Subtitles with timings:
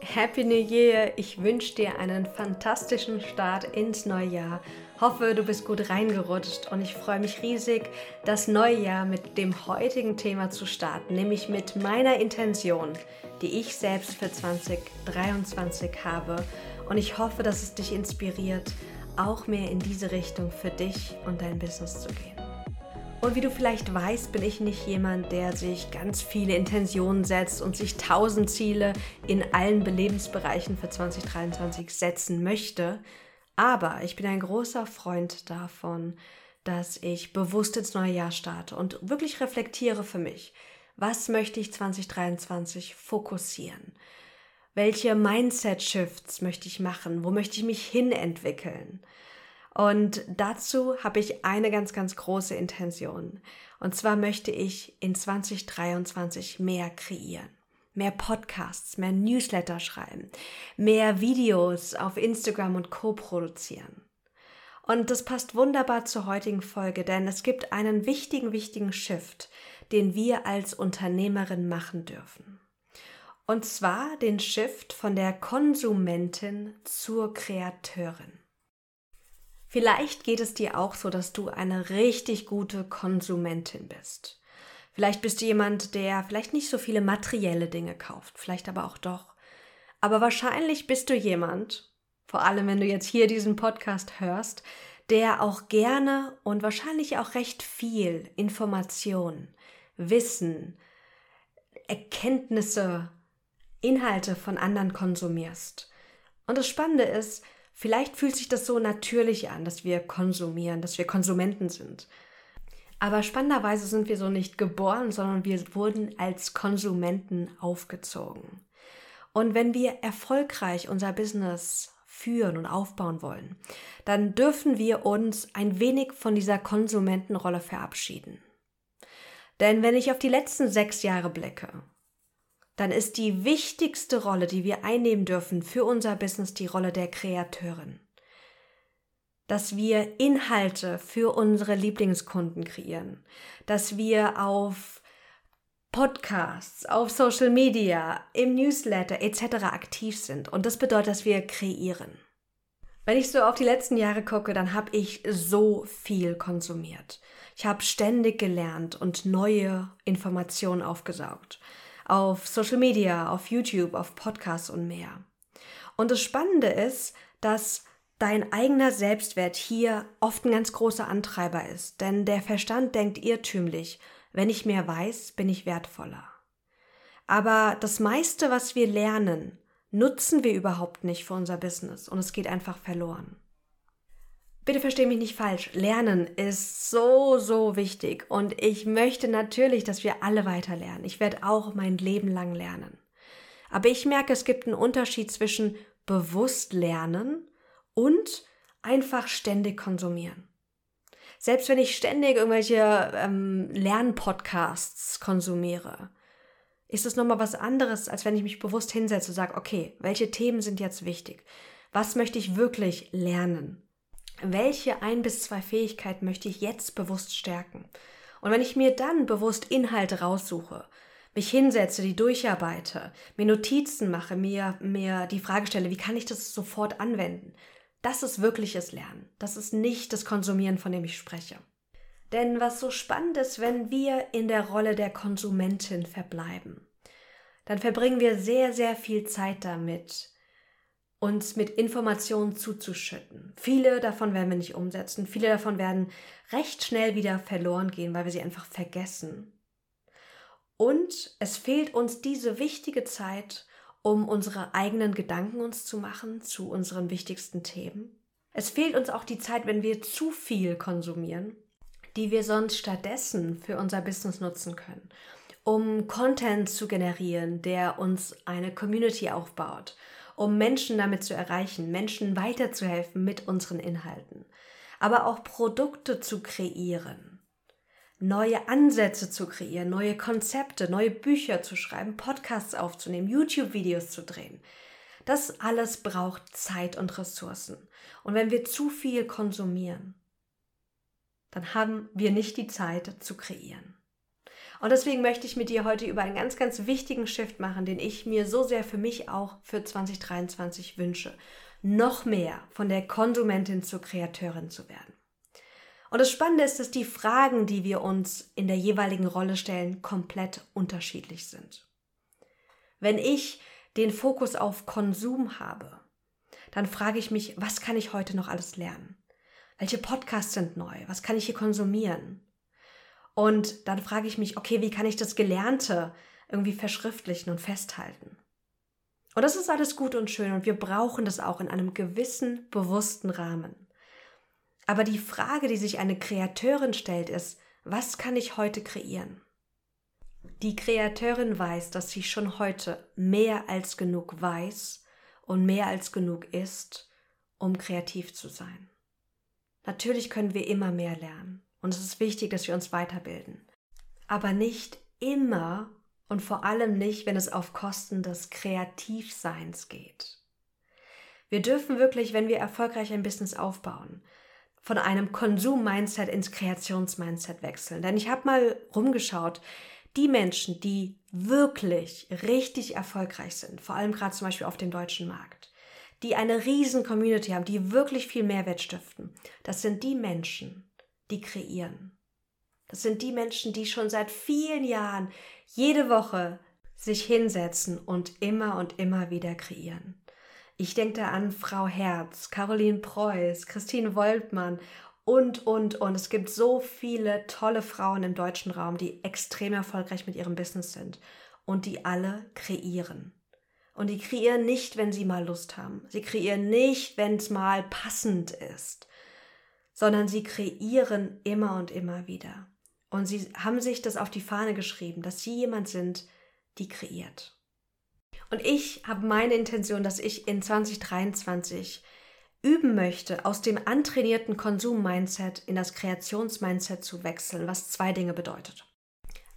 [0.00, 1.12] Happy New Year!
[1.16, 4.60] Ich wünsche dir einen fantastischen Start ins neue Jahr.
[5.00, 7.88] Hoffe, du bist gut reingerutscht und ich freue mich riesig,
[8.24, 12.90] das neue Jahr mit dem heutigen Thema zu starten, nämlich mit meiner Intention,
[13.40, 16.36] die ich selbst für 2023 habe.
[16.88, 18.72] Und ich hoffe, dass es dich inspiriert,
[19.16, 22.33] auch mehr in diese Richtung für dich und dein Business zu gehen.
[23.24, 27.62] Und wie du vielleicht weißt, bin ich nicht jemand, der sich ganz viele Intentionen setzt
[27.62, 28.92] und sich tausend Ziele
[29.26, 33.02] in allen Belebensbereichen für 2023 setzen möchte.
[33.56, 36.18] Aber ich bin ein großer Freund davon,
[36.64, 40.52] dass ich bewusst ins neue Jahr starte und wirklich reflektiere für mich.
[40.98, 43.94] Was möchte ich 2023 fokussieren?
[44.74, 47.24] Welche Mindset-Shifts möchte ich machen?
[47.24, 49.00] Wo möchte ich mich hin entwickeln?
[49.74, 53.40] Und dazu habe ich eine ganz, ganz große Intention.
[53.80, 57.48] Und zwar möchte ich in 2023 mehr kreieren.
[57.92, 60.30] Mehr Podcasts, mehr Newsletter schreiben,
[60.76, 64.02] mehr Videos auf Instagram und Co produzieren.
[64.82, 69.48] Und das passt wunderbar zur heutigen Folge, denn es gibt einen wichtigen, wichtigen Shift,
[69.92, 72.60] den wir als Unternehmerin machen dürfen.
[73.46, 78.43] Und zwar den Shift von der Konsumentin zur Kreateurin.
[79.74, 84.40] Vielleicht geht es dir auch so, dass du eine richtig gute Konsumentin bist.
[84.92, 88.98] Vielleicht bist du jemand, der vielleicht nicht so viele materielle Dinge kauft, vielleicht aber auch
[88.98, 89.34] doch.
[90.00, 91.92] Aber wahrscheinlich bist du jemand,
[92.28, 94.62] vor allem wenn du jetzt hier diesen Podcast hörst,
[95.10, 99.48] der auch gerne und wahrscheinlich auch recht viel Information,
[99.96, 100.78] Wissen,
[101.88, 103.10] Erkenntnisse,
[103.80, 105.90] Inhalte von anderen konsumierst.
[106.46, 107.42] Und das Spannende ist,
[107.74, 112.08] Vielleicht fühlt sich das so natürlich an, dass wir konsumieren, dass wir Konsumenten sind.
[113.00, 118.60] Aber spannenderweise sind wir so nicht geboren, sondern wir wurden als Konsumenten aufgezogen.
[119.32, 123.56] Und wenn wir erfolgreich unser Business führen und aufbauen wollen,
[124.04, 128.38] dann dürfen wir uns ein wenig von dieser Konsumentenrolle verabschieden.
[129.58, 131.82] Denn wenn ich auf die letzten sechs Jahre blicke,
[132.76, 137.08] dann ist die wichtigste Rolle, die wir einnehmen dürfen für unser Business, die Rolle der
[137.08, 138.00] Kreateurin.
[139.46, 143.24] Dass wir Inhalte für unsere Lieblingskunden kreieren,
[143.66, 145.02] dass wir auf
[145.92, 149.64] Podcasts, auf Social Media, im Newsletter etc.
[149.64, 150.48] aktiv sind.
[150.48, 152.18] Und das bedeutet, dass wir kreieren.
[153.04, 157.20] Wenn ich so auf die letzten Jahre gucke, dann habe ich so viel konsumiert.
[157.54, 161.60] Ich habe ständig gelernt und neue Informationen aufgesaugt
[162.04, 165.24] auf Social Media, auf YouTube, auf Podcasts und mehr.
[165.96, 167.84] Und das Spannende ist, dass
[168.18, 173.98] dein eigener Selbstwert hier oft ein ganz großer Antreiber ist, denn der Verstand denkt irrtümlich,
[174.32, 176.28] wenn ich mehr weiß, bin ich wertvoller.
[177.26, 179.58] Aber das meiste, was wir lernen,
[179.90, 183.36] nutzen wir überhaupt nicht für unser Business und es geht einfach verloren.
[184.64, 185.70] Bitte verstehe mich nicht falsch.
[185.74, 188.26] Lernen ist so, so wichtig.
[188.30, 191.04] Und ich möchte natürlich, dass wir alle weiter lernen.
[191.04, 192.98] Ich werde auch mein Leben lang lernen.
[193.70, 195.76] Aber ich merke, es gibt einen Unterschied zwischen
[196.06, 197.46] bewusst lernen
[197.92, 198.44] und
[198.82, 200.48] einfach ständig konsumieren.
[201.38, 206.10] Selbst wenn ich ständig irgendwelche ähm, Lernpodcasts konsumiere,
[206.88, 210.30] ist es nochmal was anderes, als wenn ich mich bewusst hinsetze und sage, okay, welche
[210.30, 211.44] Themen sind jetzt wichtig?
[211.92, 213.83] Was möchte ich wirklich lernen?
[214.42, 217.88] Welche ein bis zwei Fähigkeiten möchte ich jetzt bewusst stärken?
[218.40, 220.86] Und wenn ich mir dann bewusst Inhalte raussuche,
[221.34, 226.26] mich hinsetze, die durcharbeite, mir Notizen mache, mir, mir die Frage stelle, wie kann ich
[226.26, 227.54] das sofort anwenden?
[228.02, 229.28] Das ist wirkliches Lernen.
[229.38, 231.56] Das ist nicht das Konsumieren, von dem ich spreche.
[232.32, 236.86] Denn was so spannend ist, wenn wir in der Rolle der Konsumentin verbleiben,
[237.64, 240.33] dann verbringen wir sehr, sehr viel Zeit damit,
[241.24, 243.54] uns mit Informationen zuzuschütten.
[243.56, 245.26] Viele davon werden wir nicht umsetzen.
[245.26, 246.10] Viele davon werden
[246.52, 249.50] recht schnell wieder verloren gehen, weil wir sie einfach vergessen.
[250.76, 253.64] Und es fehlt uns diese wichtige Zeit,
[254.02, 258.14] um unsere eigenen Gedanken uns zu machen zu unseren wichtigsten Themen.
[258.52, 261.56] Es fehlt uns auch die Zeit, wenn wir zu viel konsumieren,
[262.16, 265.08] die wir sonst stattdessen für unser Business nutzen können,
[265.62, 269.96] um Content zu generieren, der uns eine Community aufbaut,
[270.36, 274.44] um Menschen damit zu erreichen, Menschen weiterzuhelfen mit unseren Inhalten,
[275.00, 277.40] aber auch Produkte zu kreieren,
[278.18, 284.60] neue Ansätze zu kreieren, neue Konzepte, neue Bücher zu schreiben, Podcasts aufzunehmen, YouTube-Videos zu drehen.
[285.24, 287.88] Das alles braucht Zeit und Ressourcen.
[288.22, 290.14] Und wenn wir zu viel konsumieren,
[291.50, 293.93] dann haben wir nicht die Zeit zu kreieren.
[294.84, 297.98] Und deswegen möchte ich mit dir heute über einen ganz, ganz wichtigen Shift machen, den
[297.98, 301.34] ich mir so sehr für mich auch für 2023 wünsche.
[301.80, 305.14] Noch mehr von der Konsumentin zur Kreateurin zu werden.
[306.10, 310.02] Und das Spannende ist, dass die Fragen, die wir uns in der jeweiligen Rolle stellen,
[310.02, 311.88] komplett unterschiedlich sind.
[313.00, 313.62] Wenn ich
[313.96, 315.98] den Fokus auf Konsum habe,
[316.72, 319.16] dann frage ich mich, was kann ich heute noch alles lernen?
[319.78, 320.94] Welche Podcasts sind neu?
[321.06, 322.43] Was kann ich hier konsumieren?
[323.34, 326.14] Und dann frage ich mich, okay, wie kann ich das Gelernte
[326.48, 328.36] irgendwie verschriftlichen und festhalten?
[329.34, 332.68] Und das ist alles gut und schön und wir brauchen das auch in einem gewissen,
[332.70, 333.74] bewussten Rahmen.
[334.86, 339.40] Aber die Frage, die sich eine Kreateurin stellt, ist, was kann ich heute kreieren?
[340.62, 345.02] Die Kreateurin weiß, dass sie schon heute mehr als genug weiß
[345.42, 347.10] und mehr als genug ist,
[347.58, 348.90] um kreativ zu sein.
[349.84, 351.62] Natürlich können wir immer mehr lernen.
[351.84, 353.60] Und es ist wichtig, dass wir uns weiterbilden.
[354.26, 355.90] Aber nicht immer
[356.30, 360.38] und vor allem nicht, wenn es auf Kosten des Kreativseins geht.
[361.50, 364.22] Wir dürfen wirklich, wenn wir erfolgreich ein Business aufbauen,
[364.80, 368.00] von einem Konsum-Mindset ins Kreations-Mindset wechseln.
[368.00, 369.60] Denn ich habe mal rumgeschaut,
[370.16, 375.28] die Menschen, die wirklich richtig erfolgreich sind, vor allem gerade zum Beispiel auf dem deutschen
[375.28, 375.70] Markt,
[376.22, 379.34] die eine riesen Community haben, die wirklich viel Mehrwert stiften,
[379.64, 380.88] das sind die Menschen,
[381.30, 382.18] die kreieren.
[382.88, 385.30] Das sind die Menschen, die schon seit vielen Jahren
[385.66, 386.58] jede Woche
[386.96, 390.22] sich hinsetzen und immer und immer wieder kreieren.
[390.76, 394.80] Ich denke da an Frau Herz, Caroline Preuß, Christine Woltmann
[395.24, 396.14] und, und, und.
[396.14, 400.92] Es gibt so viele tolle Frauen im deutschen Raum, die extrem erfolgreich mit ihrem Business
[400.92, 401.20] sind
[401.64, 403.32] und die alle kreieren.
[403.94, 406.04] Und die kreieren nicht, wenn sie mal Lust haben.
[406.08, 409.06] Sie kreieren nicht, wenn es mal passend ist
[409.94, 412.68] sondern sie kreieren immer und immer wieder.
[413.08, 416.26] Und sie haben sich das auf die Fahne geschrieben, dass sie jemand sind,
[416.78, 417.56] die kreiert.
[418.50, 422.02] Und ich habe meine Intention, dass ich in 2023
[422.62, 428.86] üben möchte, aus dem antrainierten Konsum-Mindset in das Kreations-Mindset zu wechseln, was zwei Dinge bedeutet.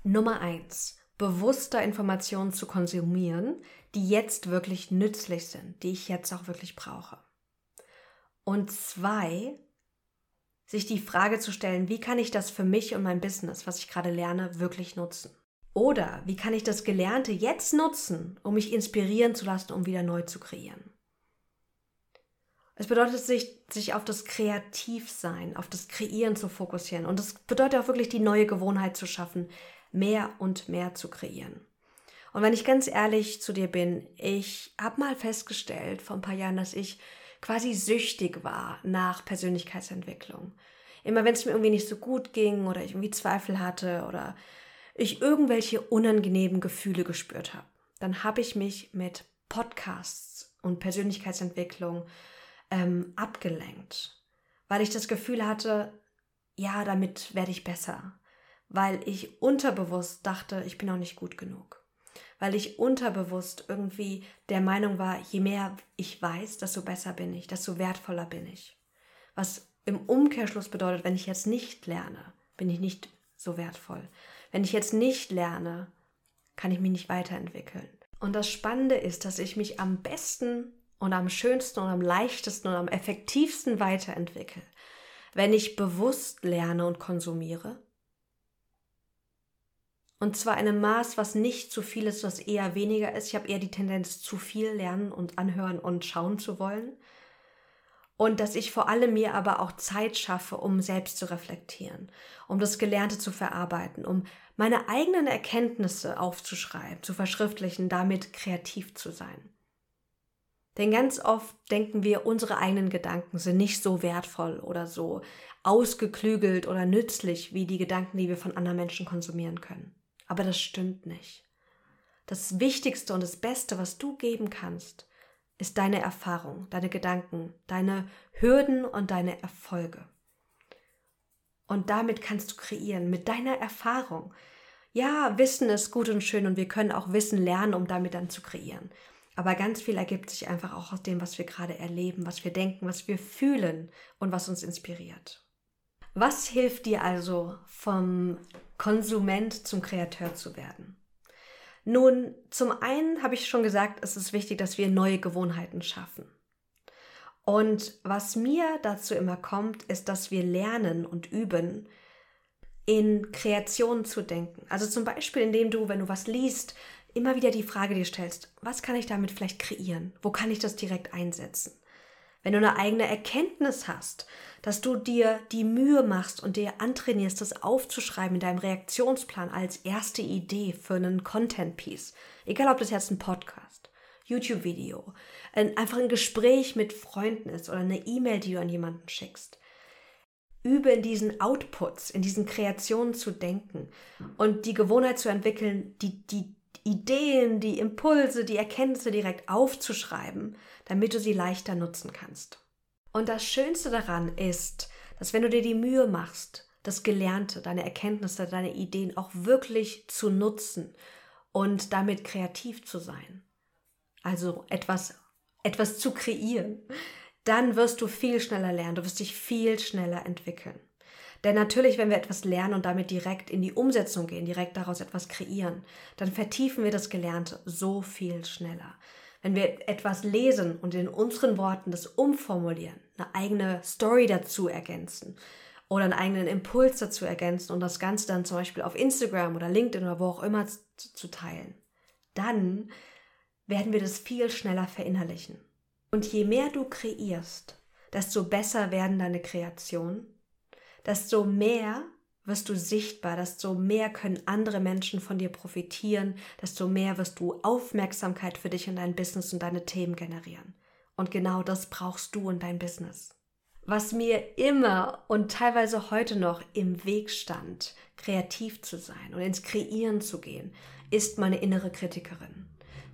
[0.04, 3.62] Nummer eins, bewusster Informationen zu konsumieren,
[3.96, 7.18] die jetzt wirklich nützlich sind, die ich jetzt auch wirklich brauche.
[8.44, 9.58] Und zwei,
[10.68, 13.80] sich die Frage zu stellen, wie kann ich das für mich und mein Business, was
[13.80, 15.32] ich gerade lerne, wirklich nutzen?
[15.74, 20.04] Oder wie kann ich das Gelernte jetzt nutzen, um mich inspirieren zu lassen, um wieder
[20.04, 20.92] neu zu kreieren?
[22.76, 27.06] Es bedeutet, sich, sich auf das Kreativsein, auf das Kreieren zu fokussieren.
[27.06, 29.50] Und es bedeutet auch wirklich die neue Gewohnheit zu schaffen,
[29.92, 31.66] mehr und mehr zu kreieren.
[32.34, 36.36] Und wenn ich ganz ehrlich zu dir bin, ich habe mal festgestellt vor ein paar
[36.36, 37.00] Jahren, dass ich
[37.42, 40.54] quasi süchtig war nach Persönlichkeitsentwicklung.
[41.04, 44.36] Immer wenn es mir irgendwie nicht so gut ging oder ich irgendwie Zweifel hatte oder
[44.96, 47.68] ich irgendwelche unangenehmen Gefühle gespürt habe,
[48.00, 52.06] dann habe ich mich mit Podcasts und Persönlichkeitsentwicklung
[52.72, 54.22] ähm, abgelenkt,
[54.68, 55.94] weil ich das Gefühl hatte,
[56.56, 58.20] ja, damit werde ich besser,
[58.68, 61.77] weil ich unterbewusst dachte, ich bin auch nicht gut genug
[62.40, 67.48] weil ich unterbewusst irgendwie der Meinung war, je mehr ich weiß, desto besser bin ich,
[67.48, 68.78] desto wertvoller bin ich.
[69.36, 74.08] Was im Umkehrschluss bedeutet, wenn ich jetzt nicht lerne, bin ich nicht so wertvoll.
[74.52, 75.92] Wenn ich jetzt nicht lerne,
[76.56, 77.88] kann ich mich nicht weiterentwickeln.
[78.20, 82.68] Und das Spannende ist, dass ich mich am besten und am schönsten und am leichtesten
[82.68, 84.64] und am effektivsten weiterentwickle,
[85.34, 87.80] wenn ich bewusst lerne und konsumiere
[90.20, 93.28] und zwar in einem Maß, was nicht zu viel ist, was eher weniger ist.
[93.28, 96.98] Ich habe eher die Tendenz, zu viel lernen und anhören und schauen zu wollen.
[98.18, 102.12] Und dass ich vor allem mir aber auch Zeit schaffe, um selbst zu reflektieren,
[102.48, 104.24] um das Gelernte zu verarbeiten, um
[104.56, 109.54] meine eigenen Erkenntnisse aufzuschreiben, zu verschriftlichen, damit kreativ zu sein.
[110.78, 115.22] Denn ganz oft denken wir, unsere eigenen Gedanken sind nicht so wertvoll oder so
[115.62, 119.97] ausgeklügelt oder nützlich wie die Gedanken, die wir von anderen Menschen konsumieren können.
[120.28, 121.44] Aber das stimmt nicht.
[122.26, 125.08] Das Wichtigste und das Beste, was du geben kannst,
[125.58, 130.08] ist deine Erfahrung, deine Gedanken, deine Hürden und deine Erfolge.
[131.68, 134.34] Und damit kannst du kreieren, mit deiner Erfahrung.
[134.94, 138.30] Ja, Wissen ist gut und schön und wir können auch Wissen lernen, um damit dann
[138.30, 138.92] zu kreieren.
[139.36, 142.52] Aber ganz viel ergibt sich einfach auch aus dem, was wir gerade erleben, was wir
[142.52, 145.46] denken, was wir fühlen und was uns inspiriert.
[146.16, 148.40] Was hilft dir also vom
[148.78, 150.98] Konsument zum Kreateur zu werden?
[151.86, 156.30] Nun, zum einen habe ich schon gesagt, es ist wichtig, dass wir neue Gewohnheiten schaffen.
[157.46, 161.88] Und was mir dazu immer kommt, ist, dass wir lernen und üben,
[162.86, 164.66] in Kreationen zu denken.
[164.68, 166.76] Also zum Beispiel, indem du, wenn du was liest,
[167.14, 170.14] immer wieder die Frage dir stellst, was kann ich damit vielleicht kreieren?
[170.22, 171.72] Wo kann ich das direkt einsetzen?
[172.48, 174.26] Wenn du eine eigene Erkenntnis hast,
[174.62, 179.76] dass du dir die Mühe machst und dir antrainierst, das aufzuschreiben in deinem Reaktionsplan als
[179.76, 182.14] erste Idee für einen Content-Piece.
[182.46, 183.90] Egal, ob das jetzt ein Podcast,
[184.24, 185.14] YouTube-Video,
[185.52, 189.60] einfach ein Gespräch mit Freunden ist oder eine E-Mail, die du an jemanden schickst.
[190.64, 193.90] Übe in diesen Outputs, in diesen Kreationen zu denken
[194.38, 196.56] und die Gewohnheit zu entwickeln, die, die
[196.88, 202.66] Ideen, die Impulse, die Erkenntnisse direkt aufzuschreiben, damit du sie leichter nutzen kannst.
[203.12, 204.90] Und das Schönste daran ist,
[205.20, 210.08] dass wenn du dir die Mühe machst, das Gelernte, deine Erkenntnisse, deine Ideen auch wirklich
[210.08, 210.96] zu nutzen
[211.52, 213.44] und damit kreativ zu sein,
[214.24, 215.16] also etwas,
[215.64, 216.88] etwas zu kreieren,
[217.44, 220.80] dann wirst du viel schneller lernen, du wirst dich viel schneller entwickeln.
[221.48, 225.00] Denn natürlich, wenn wir etwas lernen und damit direkt in die Umsetzung gehen, direkt daraus
[225.00, 225.82] etwas kreieren,
[226.18, 228.96] dann vertiefen wir das Gelernte so viel schneller.
[229.42, 235.38] Wenn wir etwas lesen und in unseren Worten das umformulieren, eine eigene Story dazu ergänzen
[235.88, 239.70] oder einen eigenen Impuls dazu ergänzen und das Ganze dann zum Beispiel auf Instagram oder
[239.70, 241.76] LinkedIn oder wo auch immer zu, zu teilen,
[242.34, 242.92] dann
[243.68, 245.58] werden wir das viel schneller verinnerlichen.
[246.12, 250.37] Und je mehr du kreierst, desto besser werden deine Kreationen
[251.08, 252.04] desto mehr
[252.48, 257.60] wirst du sichtbar, desto mehr können andere Menschen von dir profitieren, desto mehr wirst du
[257.64, 260.74] Aufmerksamkeit für dich und dein Business und deine Themen generieren.
[261.16, 263.36] Und genau das brauchst du und dein Business.
[263.86, 269.64] Was mir immer und teilweise heute noch im Weg stand, kreativ zu sein und ins
[269.64, 270.74] Kreieren zu gehen,
[271.10, 272.66] ist meine innere Kritikerin.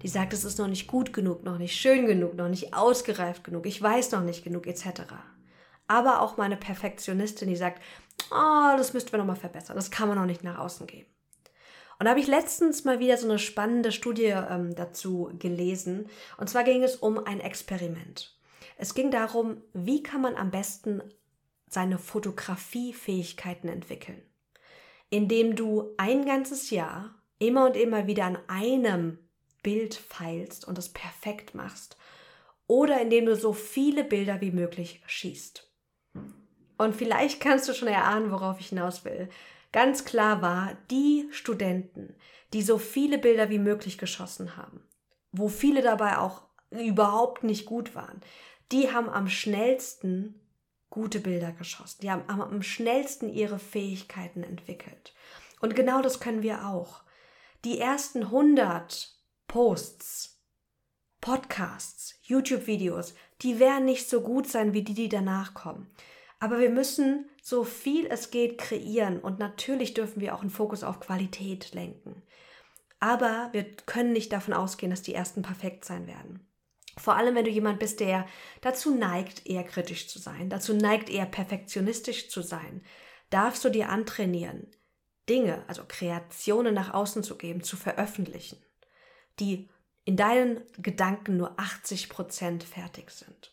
[0.02, 3.44] Die sagt, es ist noch nicht gut genug, noch nicht schön genug, noch nicht ausgereift
[3.44, 5.14] genug, ich weiß noch nicht genug, etc
[5.94, 7.80] aber auch meine Perfektionistin, die sagt,
[8.32, 11.06] oh, das müssten wir nochmal verbessern, das kann man noch nicht nach außen geben.
[12.00, 16.10] Und da habe ich letztens mal wieder so eine spannende Studie ähm, dazu gelesen.
[16.38, 18.36] Und zwar ging es um ein Experiment.
[18.76, 21.04] Es ging darum, wie kann man am besten
[21.70, 24.22] seine Fotografiefähigkeiten entwickeln.
[25.12, 29.20] Indem du ein ganzes Jahr immer und immer wieder an einem
[29.62, 31.98] Bild feilst und es perfekt machst.
[32.66, 35.73] Oder indem du so viele Bilder wie möglich schießt.
[36.78, 39.30] Und vielleicht kannst du schon erahnen, worauf ich hinaus will.
[39.72, 42.16] Ganz klar war, die Studenten,
[42.54, 44.84] die so viele Bilder wie möglich geschossen haben,
[45.32, 48.22] wo viele dabei auch überhaupt nicht gut waren,
[48.72, 50.40] die haben am schnellsten
[50.90, 52.02] gute Bilder geschossen.
[52.02, 55.16] Die haben am schnellsten ihre Fähigkeiten entwickelt.
[55.60, 57.02] Und genau das können wir auch.
[57.66, 59.12] Die ersten 100
[59.48, 60.40] Posts,
[61.20, 65.90] Podcasts, YouTube-Videos, die werden nicht so gut sein wie die, die danach kommen.
[66.44, 70.84] Aber wir müssen so viel es geht kreieren und natürlich dürfen wir auch einen Fokus
[70.84, 72.22] auf Qualität lenken.
[73.00, 76.46] Aber wir können nicht davon ausgehen, dass die ersten perfekt sein werden.
[76.98, 78.28] Vor allem, wenn du jemand bist, der
[78.60, 82.84] dazu neigt, eher kritisch zu sein, dazu neigt, eher perfektionistisch zu sein,
[83.30, 84.68] darfst du dir antrainieren,
[85.30, 88.62] Dinge, also Kreationen nach außen zu geben, zu veröffentlichen,
[89.40, 89.70] die
[90.04, 93.53] in deinen Gedanken nur 80 Prozent fertig sind.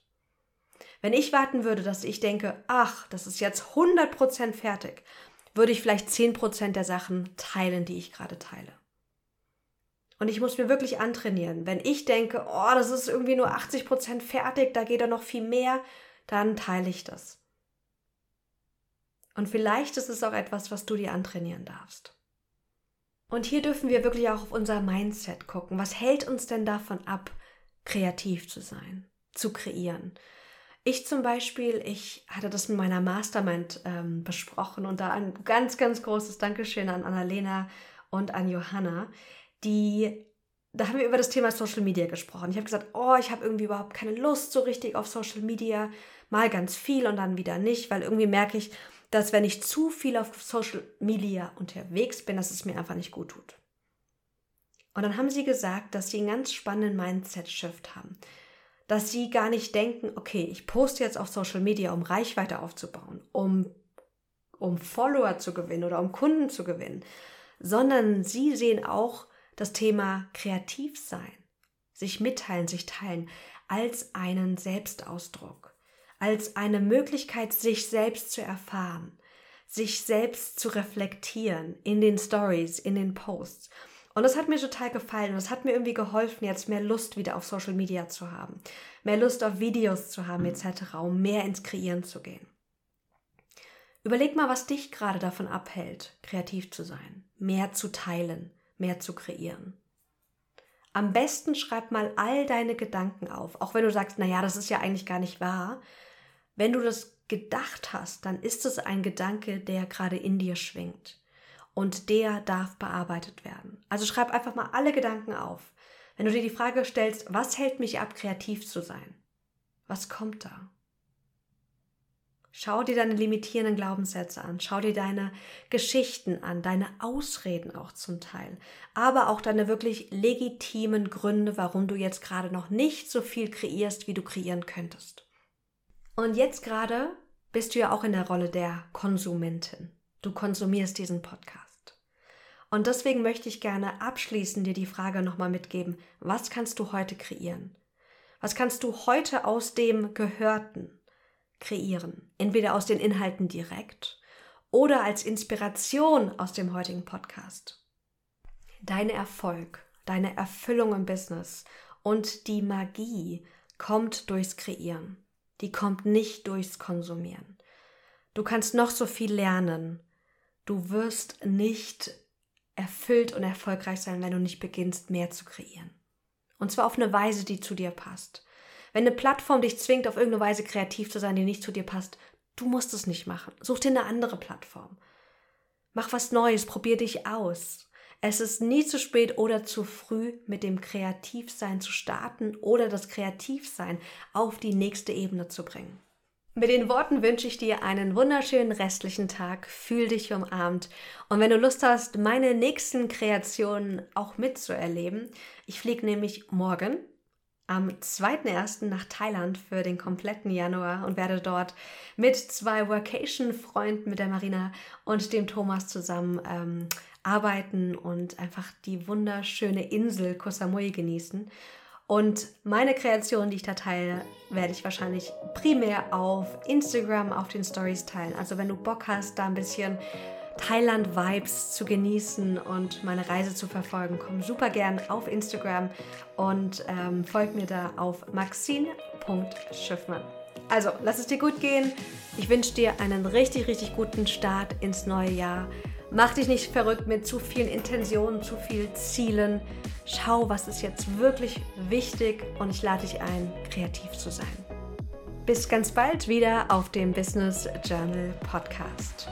[1.01, 5.03] Wenn ich warten würde, dass ich denke, ach, das ist jetzt 100% fertig,
[5.55, 8.73] würde ich vielleicht 10% der Sachen teilen, die ich gerade teile.
[10.19, 11.67] Und ich muss mir wirklich antrainieren.
[11.67, 15.43] Wenn ich denke, oh, das ist irgendwie nur 80% fertig, da geht da noch viel
[15.43, 15.83] mehr,
[16.27, 17.41] dann teile ich das.
[19.35, 22.15] Und vielleicht ist es auch etwas, was du dir antrainieren darfst.
[23.29, 25.79] Und hier dürfen wir wirklich auch auf unser Mindset gucken.
[25.79, 27.31] Was hält uns denn davon ab,
[27.85, 30.13] kreativ zu sein, zu kreieren?
[30.83, 35.77] Ich zum Beispiel, ich hatte das mit meiner Mastermind ähm, besprochen und da ein ganz,
[35.77, 37.69] ganz großes Dankeschön an Annalena
[38.09, 39.13] und an Johanna,
[39.63, 40.25] die,
[40.73, 42.51] da haben wir über das Thema Social Media gesprochen.
[42.51, 45.91] Ich habe gesagt, oh, ich habe irgendwie überhaupt keine Lust so richtig auf Social Media,
[46.31, 48.73] mal ganz viel und dann wieder nicht, weil irgendwie merke ich,
[49.11, 53.11] dass wenn ich zu viel auf Social Media unterwegs bin, dass es mir einfach nicht
[53.11, 53.59] gut tut.
[54.95, 58.19] Und dann haben sie gesagt, dass sie einen ganz spannenden Mindset-Shift haben
[58.91, 63.23] dass sie gar nicht denken, okay, ich poste jetzt auf Social Media, um Reichweite aufzubauen,
[63.31, 63.73] um,
[64.59, 67.05] um Follower zu gewinnen oder um Kunden zu gewinnen,
[67.61, 71.33] sondern sie sehen auch das Thema kreativ sein,
[71.93, 73.29] sich mitteilen, sich teilen
[73.69, 75.73] als einen Selbstausdruck,
[76.19, 79.17] als eine Möglichkeit, sich selbst zu erfahren,
[79.69, 83.71] sich selbst zu reflektieren in den Stories, in den Posts.
[84.15, 85.31] Und das hat mir total gefallen.
[85.31, 88.61] Und das hat mir irgendwie geholfen, jetzt mehr Lust wieder auf Social Media zu haben.
[89.05, 92.47] Mehr Lust auf Videos zu haben, etc., um mehr ins Kreieren zu gehen.
[94.03, 99.15] Überleg mal, was dich gerade davon abhält, kreativ zu sein, mehr zu teilen, mehr zu
[99.15, 99.77] kreieren.
[100.93, 104.71] Am besten schreib mal all deine Gedanken auf, auch wenn du sagst, naja, das ist
[104.71, 105.81] ja eigentlich gar nicht wahr.
[106.57, 111.20] Wenn du das gedacht hast, dann ist es ein Gedanke, der gerade in dir schwingt.
[111.75, 113.85] Und der darf bearbeitet werden.
[113.89, 115.73] Also schreib einfach mal alle Gedanken auf.
[116.17, 119.15] Wenn du dir die Frage stellst, was hält mich ab, kreativ zu sein?
[119.87, 120.71] Was kommt da?
[122.53, 125.33] Schau dir deine limitierenden Glaubenssätze an, schau dir deine
[125.71, 128.59] Geschichten an, deine Ausreden auch zum Teil,
[128.93, 134.09] aber auch deine wirklich legitimen Gründe, warum du jetzt gerade noch nicht so viel kreierst,
[134.09, 135.27] wie du kreieren könntest.
[136.17, 137.17] Und jetzt gerade
[137.53, 139.93] bist du ja auch in der Rolle der Konsumentin.
[140.23, 141.99] Du konsumierst diesen Podcast.
[142.71, 147.17] Und deswegen möchte ich gerne abschließend dir die Frage nochmal mitgeben, was kannst du heute
[147.17, 147.77] kreieren?
[148.41, 151.01] Was kannst du heute aus dem Gehörten,
[151.61, 152.33] kreieren.
[152.39, 154.19] Entweder aus den Inhalten direkt
[154.71, 157.85] oder als Inspiration aus dem heutigen Podcast.
[158.83, 161.65] Dein Erfolg, deine Erfüllung im Business
[162.03, 163.47] und die Magie
[163.79, 165.23] kommt durchs Kreieren.
[165.61, 167.59] Die kommt nicht durchs Konsumieren.
[168.33, 170.01] Du kannst noch so viel lernen.
[170.71, 172.13] Du wirst nicht
[172.77, 175.91] erfüllt und erfolgreich sein, wenn du nicht beginnst, mehr zu kreieren.
[176.61, 178.47] Und zwar auf eine Weise, die zu dir passt.
[178.93, 181.83] Wenn eine Plattform dich zwingt, auf irgendeine Weise kreativ zu sein, die nicht zu dir
[181.83, 182.19] passt,
[182.55, 183.53] du musst es nicht machen.
[183.61, 184.97] Such dir eine andere Plattform.
[185.93, 187.91] Mach was Neues, probier dich aus.
[188.21, 193.09] Es ist nie zu spät oder zu früh, mit dem Kreativsein zu starten oder das
[193.09, 193.99] Kreativsein
[194.33, 195.99] auf die nächste Ebene zu bringen.
[196.61, 199.67] Mit den Worten wünsche ich dir einen wunderschönen restlichen Tag.
[199.67, 200.91] Fühl dich umarmt.
[201.31, 205.31] Und wenn du Lust hast, meine nächsten Kreationen auch mitzuerleben,
[205.65, 206.99] ich fliege nämlich morgen
[207.67, 208.85] am 2.1.
[208.89, 211.75] nach Thailand für den kompletten Januar und werde dort
[212.19, 214.71] mit zwei Workation-Freunden, mit der Marina
[215.07, 216.89] und dem Thomas zusammen ähm,
[217.23, 221.51] arbeiten und einfach die wunderschöne Insel Koh genießen.
[222.11, 227.63] Und meine Kreation, die ich da teile, werde ich wahrscheinlich primär auf Instagram, auf den
[227.63, 228.35] Stories teilen.
[228.37, 229.97] Also wenn du Bock hast, da ein bisschen
[230.57, 235.89] Thailand-Vibes zu genießen und meine Reise zu verfolgen, komm super gern auf Instagram
[236.35, 240.25] und ähm, folg mir da auf maxine.schiffmann.
[240.69, 241.93] Also, lass es dir gut gehen.
[242.37, 245.69] Ich wünsche dir einen richtig, richtig guten Start ins neue Jahr.
[246.13, 249.61] Mach dich nicht verrückt mit zu vielen Intentionen, zu vielen Zielen.
[250.05, 254.47] Schau, was ist jetzt wirklich wichtig und ich lade dich ein, kreativ zu sein.
[255.47, 259.29] Bis ganz bald wieder auf dem Business Journal Podcast.